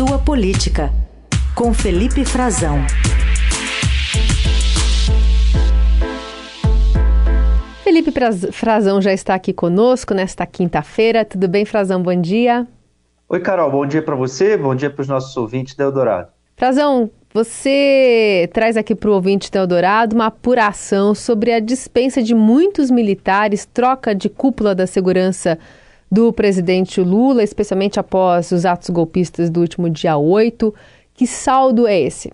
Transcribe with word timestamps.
Sua 0.00 0.18
Política, 0.18 0.90
com 1.54 1.74
Felipe 1.74 2.24
Frazão. 2.24 2.78
Felipe 7.84 8.10
Frazão 8.50 9.02
já 9.02 9.12
está 9.12 9.34
aqui 9.34 9.52
conosco 9.52 10.14
nesta 10.14 10.46
quinta-feira. 10.46 11.22
Tudo 11.22 11.46
bem, 11.46 11.66
Frazão? 11.66 12.02
Bom 12.02 12.18
dia. 12.18 12.66
Oi, 13.28 13.40
Carol. 13.40 13.70
Bom 13.70 13.84
dia 13.84 14.00
para 14.00 14.16
você, 14.16 14.56
bom 14.56 14.74
dia 14.74 14.88
para 14.88 15.02
os 15.02 15.08
nossos 15.08 15.36
ouvintes 15.36 15.74
da 15.74 15.84
Eldorado. 15.84 16.28
Frazão, 16.56 17.10
você 17.34 18.48
traz 18.54 18.78
aqui 18.78 18.94
para 18.94 19.10
o 19.10 19.12
ouvinte 19.12 19.50
da 19.50 19.60
Eldorado 19.60 20.16
uma 20.16 20.28
apuração 20.28 21.14
sobre 21.14 21.52
a 21.52 21.60
dispensa 21.60 22.22
de 22.22 22.34
muitos 22.34 22.90
militares, 22.90 23.66
troca 23.66 24.14
de 24.14 24.30
cúpula 24.30 24.74
da 24.74 24.86
segurança 24.86 25.58
do 26.10 26.32
presidente 26.32 27.00
Lula, 27.00 27.42
especialmente 27.42 28.00
após 28.00 28.50
os 28.50 28.66
atos 28.66 28.90
golpistas 28.90 29.48
do 29.48 29.60
último 29.60 29.88
dia 29.88 30.16
8. 30.16 30.74
Que 31.14 31.26
saldo 31.26 31.86
é 31.86 32.00
esse? 32.00 32.32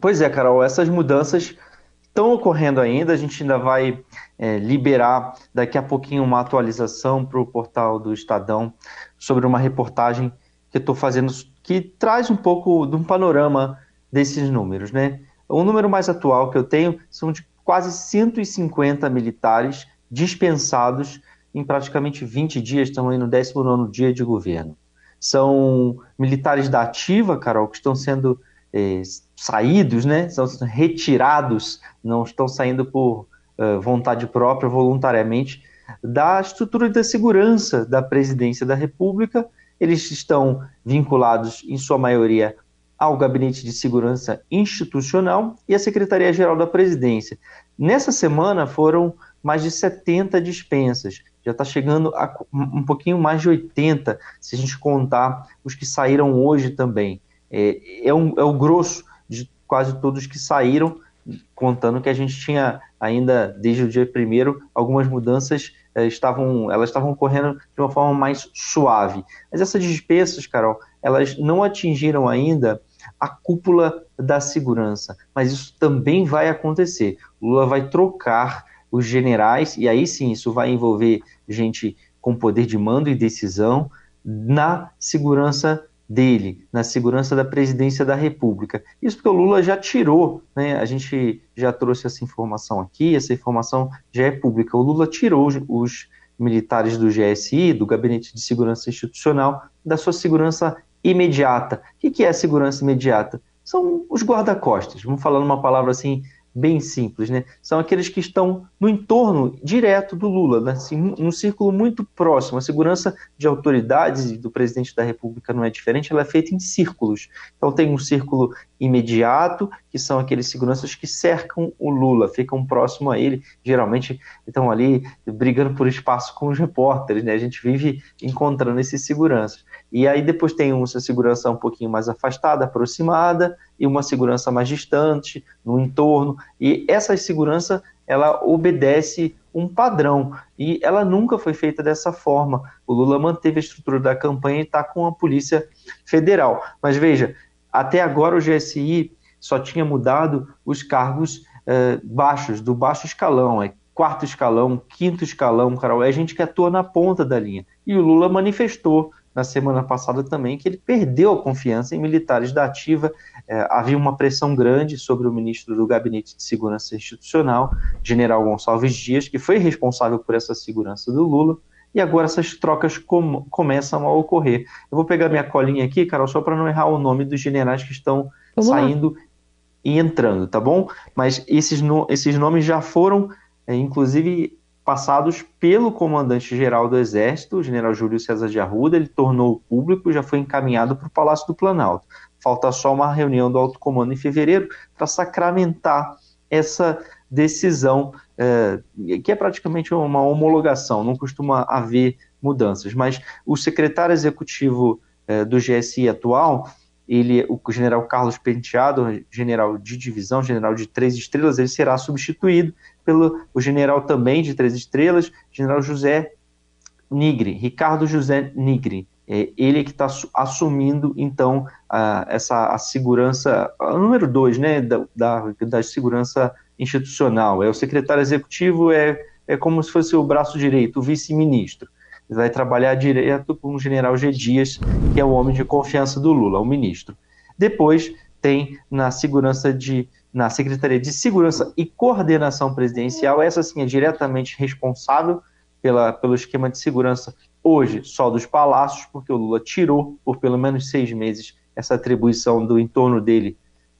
Pois 0.00 0.20
é, 0.20 0.28
Carol, 0.28 0.62
essas 0.62 0.88
mudanças 0.88 1.56
estão 2.02 2.32
ocorrendo 2.32 2.80
ainda. 2.80 3.12
A 3.12 3.16
gente 3.16 3.42
ainda 3.42 3.58
vai 3.58 3.98
é, 4.38 4.58
liberar 4.58 5.34
daqui 5.54 5.78
a 5.78 5.82
pouquinho 5.82 6.22
uma 6.22 6.40
atualização 6.40 7.24
para 7.24 7.40
o 7.40 7.46
portal 7.46 7.98
do 7.98 8.12
Estadão 8.12 8.72
sobre 9.18 9.46
uma 9.46 9.58
reportagem 9.58 10.32
que 10.70 10.78
estou 10.78 10.94
fazendo 10.94 11.32
que 11.62 11.80
traz 11.80 12.30
um 12.30 12.36
pouco 12.36 12.86
de 12.86 12.96
um 12.96 13.04
panorama 13.04 13.78
desses 14.10 14.50
números, 14.50 14.90
né? 14.90 15.20
O 15.48 15.62
número 15.62 15.88
mais 15.88 16.08
atual 16.08 16.50
que 16.50 16.58
eu 16.58 16.64
tenho 16.64 16.98
são 17.10 17.30
de 17.30 17.46
quase 17.64 17.92
150 17.92 19.08
militares 19.08 19.86
dispensados 20.10 21.20
em 21.54 21.64
praticamente 21.64 22.24
20 22.24 22.60
dias, 22.60 22.88
estamos 22.88 23.12
aí 23.12 23.18
no 23.18 23.28
19 23.28 23.90
dia 23.90 24.12
de 24.12 24.24
governo. 24.24 24.76
São 25.20 25.98
militares 26.18 26.68
da 26.68 26.82
ativa, 26.82 27.38
Carol, 27.38 27.68
que 27.68 27.76
estão 27.76 27.94
sendo 27.94 28.40
é, 28.72 29.02
saídos, 29.36 30.04
né? 30.04 30.28
Sendo 30.28 30.48
retirados, 30.64 31.80
não 32.02 32.22
estão 32.22 32.48
saindo 32.48 32.84
por 32.84 33.26
uh, 33.58 33.80
vontade 33.80 34.26
própria, 34.26 34.68
voluntariamente, 34.68 35.62
da 36.02 36.40
estrutura 36.40 36.88
da 36.88 37.04
segurança 37.04 37.84
da 37.84 38.02
presidência 38.02 38.64
da 38.64 38.74
República. 38.74 39.46
Eles 39.78 40.10
estão 40.10 40.62
vinculados, 40.84 41.64
em 41.68 41.76
sua 41.76 41.98
maioria, 41.98 42.56
ao 42.98 43.16
Gabinete 43.16 43.64
de 43.64 43.72
Segurança 43.72 44.42
Institucional 44.50 45.56
e 45.68 45.74
à 45.74 45.78
Secretaria-Geral 45.78 46.56
da 46.56 46.66
Presidência. 46.66 47.36
Nessa 47.76 48.12
semana 48.12 48.66
foram 48.66 49.14
mais 49.42 49.62
de 49.62 49.70
70 49.70 50.40
dispensas 50.40 51.20
já 51.44 51.52
está 51.52 51.64
chegando 51.64 52.14
a 52.14 52.34
um 52.52 52.84
pouquinho 52.84 53.18
mais 53.18 53.40
de 53.40 53.48
80, 53.48 54.18
se 54.40 54.54
a 54.54 54.58
gente 54.58 54.78
contar 54.78 55.46
os 55.64 55.74
que 55.74 55.84
saíram 55.84 56.34
hoje 56.34 56.70
também. 56.70 57.20
É, 57.50 58.08
é, 58.08 58.14
um, 58.14 58.34
é 58.38 58.44
o 58.44 58.52
grosso 58.52 59.04
de 59.28 59.50
quase 59.66 60.00
todos 60.00 60.26
que 60.26 60.38
saíram, 60.38 61.00
contando 61.54 62.00
que 62.00 62.08
a 62.08 62.14
gente 62.14 62.34
tinha 62.38 62.80
ainda, 62.98 63.48
desde 63.60 63.84
o 63.84 63.88
dia 63.88 64.06
primeiro, 64.06 64.60
algumas 64.74 65.06
mudanças 65.06 65.72
é, 65.94 66.06
estavam, 66.06 66.70
elas 66.70 66.88
estavam 66.88 67.10
ocorrendo 67.10 67.54
de 67.54 67.80
uma 67.80 67.90
forma 67.90 68.18
mais 68.18 68.48
suave. 68.54 69.24
Mas 69.50 69.60
essas 69.60 69.82
dispensas, 69.82 70.46
Carol, 70.46 70.78
elas 71.02 71.38
não 71.38 71.62
atingiram 71.62 72.28
ainda 72.28 72.80
a 73.18 73.28
cúpula 73.28 74.04
da 74.18 74.40
segurança, 74.40 75.16
mas 75.34 75.52
isso 75.52 75.76
também 75.78 76.24
vai 76.24 76.48
acontecer. 76.48 77.18
Lula 77.40 77.66
vai 77.66 77.88
trocar 77.88 78.64
os 78.92 79.06
generais, 79.06 79.76
e 79.78 79.88
aí 79.88 80.06
sim 80.06 80.30
isso 80.30 80.52
vai 80.52 80.70
envolver 80.70 81.22
gente 81.48 81.96
com 82.20 82.36
poder 82.36 82.66
de 82.66 82.76
mando 82.76 83.08
e 83.08 83.14
decisão 83.14 83.90
na 84.24 84.90
segurança 85.00 85.84
dele, 86.08 86.66
na 86.70 86.84
segurança 86.84 87.34
da 87.34 87.44
presidência 87.44 88.04
da 88.04 88.14
República. 88.14 88.84
Isso 89.00 89.16
porque 89.16 89.30
o 89.30 89.32
Lula 89.32 89.62
já 89.62 89.76
tirou, 89.78 90.42
né? 90.54 90.78
A 90.78 90.84
gente 90.84 91.42
já 91.56 91.72
trouxe 91.72 92.06
essa 92.06 92.22
informação 92.22 92.80
aqui, 92.80 93.16
essa 93.16 93.32
informação 93.32 93.90
já 94.12 94.24
é 94.24 94.30
pública. 94.30 94.76
O 94.76 94.82
Lula 94.82 95.06
tirou 95.06 95.48
os, 95.68 96.08
militares 96.38 96.98
do 96.98 97.08
GSI, 97.08 97.72
do 97.72 97.86
Gabinete 97.86 98.34
de 98.34 98.40
Segurança 98.40 98.90
Institucional, 98.90 99.62
da 99.84 99.96
sua 99.96 100.12
segurança 100.12 100.76
imediata. 101.02 101.80
O 102.02 102.10
que 102.10 102.24
é 102.24 102.28
a 102.28 102.32
segurança 102.32 102.82
imediata? 102.82 103.40
São 103.64 104.04
os 104.10 104.22
guarda-costas. 104.22 105.02
Vamos 105.02 105.22
falar 105.22 105.38
uma 105.38 105.62
palavra 105.62 105.92
assim 105.92 106.22
bem 106.54 106.80
simples, 106.80 107.30
né? 107.30 107.44
São 107.62 107.78
aqueles 107.78 108.08
que 108.08 108.20
estão 108.20 108.66
no 108.78 108.88
entorno 108.88 109.56
direto 109.62 110.14
do 110.14 110.28
Lula, 110.28 110.60
né? 110.60 110.72
assim, 110.72 110.96
num 110.96 111.32
círculo 111.32 111.72
muito 111.72 112.04
próximo. 112.04 112.58
A 112.58 112.60
segurança 112.60 113.16
de 113.38 113.46
autoridades 113.46 114.30
e 114.30 114.36
do 114.36 114.50
presidente 114.50 114.94
da 114.94 115.02
República 115.02 115.52
não 115.52 115.64
é 115.64 115.70
diferente, 115.70 116.12
ela 116.12 116.22
é 116.22 116.24
feita 116.26 116.54
em 116.54 116.58
círculos. 116.58 117.28
Então 117.56 117.72
tem 117.72 117.92
um 117.92 117.98
círculo 117.98 118.54
imediato, 118.78 119.70
que 119.90 119.98
são 119.98 120.18
aqueles 120.18 120.48
seguranças 120.48 120.94
que 120.94 121.06
cercam 121.06 121.72
o 121.78 121.90
Lula, 121.90 122.28
ficam 122.28 122.66
próximo 122.66 123.10
a 123.10 123.18
ele, 123.18 123.42
geralmente 123.64 124.20
estão 124.46 124.70
ali 124.70 125.02
brigando 125.24 125.74
por 125.74 125.86
espaço 125.86 126.34
com 126.34 126.48
os 126.48 126.58
repórteres, 126.58 127.22
né? 127.24 127.32
A 127.32 127.38
gente 127.38 127.62
vive 127.62 128.02
encontrando 128.20 128.80
esses 128.80 129.06
seguranças. 129.06 129.64
E 129.92 130.08
aí 130.08 130.22
depois 130.22 130.54
tem 130.54 130.72
uma 130.72 130.86
segurança 130.86 131.50
um 131.50 131.56
pouquinho 131.56 131.90
mais 131.90 132.08
afastada, 132.08 132.64
aproximada, 132.64 133.58
e 133.78 133.86
uma 133.86 134.02
segurança 134.02 134.50
mais 134.50 134.68
distante, 134.68 135.44
no 135.64 135.78
entorno. 135.78 136.36
E 136.58 136.86
essa 136.88 137.16
segurança, 137.16 137.82
ela 138.06 138.42
obedece 138.42 139.36
um 139.54 139.68
padrão, 139.68 140.32
e 140.58 140.80
ela 140.82 141.04
nunca 141.04 141.38
foi 141.38 141.52
feita 141.52 141.82
dessa 141.82 142.10
forma. 142.10 142.62
O 142.86 142.94
Lula 142.94 143.18
manteve 143.18 143.58
a 143.58 143.60
estrutura 143.60 144.00
da 144.00 144.16
campanha 144.16 144.60
e 144.60 144.62
está 144.62 144.82
com 144.82 145.06
a 145.06 145.12
Polícia 145.12 145.68
Federal. 146.06 146.64
Mas 146.80 146.96
veja, 146.96 147.36
até 147.70 148.00
agora 148.00 148.34
o 148.34 148.40
GSI 148.40 149.12
só 149.38 149.58
tinha 149.58 149.84
mudado 149.84 150.48
os 150.64 150.82
cargos 150.82 151.44
eh, 151.66 152.00
baixos, 152.02 152.60
do 152.60 152.74
baixo 152.74 153.06
escalão, 153.06 153.62
é 153.62 153.72
quarto 153.94 154.24
escalão, 154.24 154.80
quinto 154.88 155.22
escalão, 155.22 155.76
Carol, 155.76 156.02
é 156.02 156.10
gente 156.10 156.34
que 156.34 156.42
atua 156.42 156.70
na 156.70 156.82
ponta 156.82 157.24
da 157.24 157.38
linha. 157.38 157.66
E 157.86 157.94
o 157.94 158.00
Lula 158.00 158.28
manifestou 158.28 159.12
na 159.34 159.44
semana 159.44 159.82
passada 159.82 160.22
também 160.22 160.58
que 160.58 160.68
ele 160.68 160.76
perdeu 160.76 161.32
a 161.32 161.42
confiança 161.42 161.96
em 161.96 162.00
militares 162.00 162.52
da 162.52 162.64
ativa. 162.64 163.12
É, 163.48 163.66
havia 163.70 163.96
uma 163.96 164.16
pressão 164.16 164.54
grande 164.54 164.98
sobre 164.98 165.26
o 165.26 165.32
ministro 165.32 165.74
do 165.74 165.86
Gabinete 165.86 166.36
de 166.36 166.42
Segurança 166.42 166.94
Institucional, 166.94 167.72
general 168.02 168.44
Gonçalves 168.44 168.94
Dias, 168.94 169.28
que 169.28 169.38
foi 169.38 169.58
responsável 169.58 170.18
por 170.18 170.34
essa 170.34 170.54
segurança 170.54 171.12
do 171.12 171.24
Lula. 171.24 171.56
E 171.94 172.00
agora 172.00 172.24
essas 172.24 172.54
trocas 172.54 172.96
com, 172.96 173.44
começam 173.50 174.06
a 174.06 174.12
ocorrer. 174.12 174.66
Eu 174.90 174.96
vou 174.96 175.04
pegar 175.04 175.28
minha 175.28 175.44
colinha 175.44 175.84
aqui, 175.84 176.06
Carol, 176.06 176.26
só 176.26 176.40
para 176.40 176.56
não 176.56 176.68
errar 176.68 176.86
o 176.86 176.98
nome 176.98 177.24
dos 177.24 177.40
generais 177.40 177.82
que 177.82 177.92
estão 177.92 178.30
Vamos 178.56 178.70
saindo 178.70 179.10
lá. 179.10 179.20
e 179.84 179.98
entrando, 179.98 180.46
tá 180.46 180.58
bom? 180.58 180.88
Mas 181.14 181.44
esses, 181.46 181.82
no, 181.82 182.06
esses 182.08 182.38
nomes 182.38 182.64
já 182.64 182.80
foram, 182.80 183.28
é, 183.66 183.74
inclusive, 183.74 184.58
passados 184.84 185.42
pelo 185.60 185.92
comandante-geral 185.92 186.88
do 186.88 186.98
Exército, 186.98 187.56
o 187.56 187.62
general 187.62 187.94
Júlio 187.94 188.18
César 188.18 188.48
de 188.48 188.58
Arruda, 188.58 188.96
ele 188.96 189.06
tornou 189.06 189.62
público, 189.68 190.12
já 190.12 190.22
foi 190.22 190.40
encaminhado 190.40 190.96
para 190.96 191.06
o 191.06 191.10
Palácio 191.10 191.46
do 191.46 191.54
Planalto. 191.54 192.06
Falta 192.40 192.72
só 192.72 192.92
uma 192.92 193.12
reunião 193.12 193.50
do 193.50 193.58
alto 193.58 193.78
comando 193.78 194.12
em 194.12 194.16
fevereiro 194.16 194.68
para 194.96 195.06
sacramentar 195.06 196.16
essa 196.50 196.98
decisão, 197.30 198.12
é, 198.36 198.80
que 199.24 199.30
é 199.30 199.34
praticamente 199.34 199.94
uma 199.94 200.20
homologação, 200.20 201.04
não 201.04 201.16
costuma 201.16 201.62
haver 201.62 202.16
mudanças. 202.42 202.92
Mas 202.92 203.20
o 203.46 203.56
secretário 203.56 204.12
executivo 204.12 205.00
é, 205.26 205.44
do 205.44 205.58
GSI 205.58 206.08
atual, 206.08 206.68
ele, 207.12 207.44
o 207.46 207.60
general 207.70 208.06
Carlos 208.06 208.38
Penteado, 208.38 209.22
general 209.30 209.76
de 209.76 209.98
divisão, 209.98 210.42
general 210.42 210.74
de 210.74 210.86
três 210.86 211.14
estrelas, 211.14 211.58
ele 211.58 211.68
será 211.68 211.98
substituído 211.98 212.72
pelo 213.04 213.38
o 213.52 213.60
general 213.60 214.00
também 214.00 214.42
de 214.42 214.54
três 214.54 214.72
estrelas, 214.72 215.30
general 215.50 215.82
José 215.82 216.32
Nigri, 217.10 217.52
Ricardo 217.52 218.06
José 218.06 218.50
Nigri. 218.56 219.06
É 219.28 219.50
ele 219.58 219.84
que 219.84 219.90
está 219.90 220.06
assumindo, 220.34 221.12
então, 221.14 221.66
a, 221.86 222.24
essa 222.30 222.68
a 222.68 222.78
segurança, 222.78 223.70
a 223.78 223.92
número 223.92 224.26
dois, 224.26 224.56
né, 224.56 224.80
da, 224.80 225.04
da, 225.14 225.52
da, 225.60 225.82
segurança 225.82 226.50
institucional. 226.78 227.62
É 227.62 227.68
o 227.68 227.74
secretário 227.74 228.22
executivo, 228.22 228.90
é, 228.90 229.20
é 229.46 229.54
como 229.54 229.82
se 229.82 229.92
fosse 229.92 230.16
o 230.16 230.24
braço 230.24 230.58
direito, 230.58 230.98
o 230.98 231.02
vice-ministro. 231.02 231.90
Vai 232.34 232.50
trabalhar 232.50 232.94
direto 232.94 233.54
com 233.54 233.74
o 233.74 233.78
general 233.78 234.16
G. 234.16 234.30
Dias, 234.30 234.78
que 235.12 235.20
é 235.20 235.24
o 235.24 235.30
homem 235.30 235.54
de 235.54 235.64
confiança 235.64 236.18
do 236.18 236.32
Lula, 236.32 236.58
o 236.58 236.64
ministro. 236.64 237.16
Depois 237.58 238.12
tem 238.40 238.78
na 238.90 239.10
segurança 239.10 239.72
de 239.72 240.08
na 240.32 240.48
Secretaria 240.48 240.98
de 240.98 241.12
Segurança 241.12 241.74
e 241.76 241.84
Coordenação 241.84 242.74
Presidencial, 242.74 243.42
essa 243.42 243.62
sim 243.62 243.82
é 243.82 243.84
diretamente 243.84 244.56
responsável 244.58 245.42
pela, 245.82 246.12
pelo 246.12 246.34
esquema 246.34 246.70
de 246.70 246.78
segurança 246.78 247.34
hoje 247.62 248.02
só 248.02 248.30
dos 248.30 248.46
palácios, 248.46 249.06
porque 249.12 249.30
o 249.30 249.36
Lula 249.36 249.60
tirou 249.60 250.18
por 250.24 250.38
pelo 250.38 250.56
menos 250.56 250.88
seis 250.88 251.12
meses 251.12 251.54
essa 251.76 251.96
atribuição 251.96 252.64
do 252.64 252.78
entorno 252.78 253.20
dele 253.20 253.58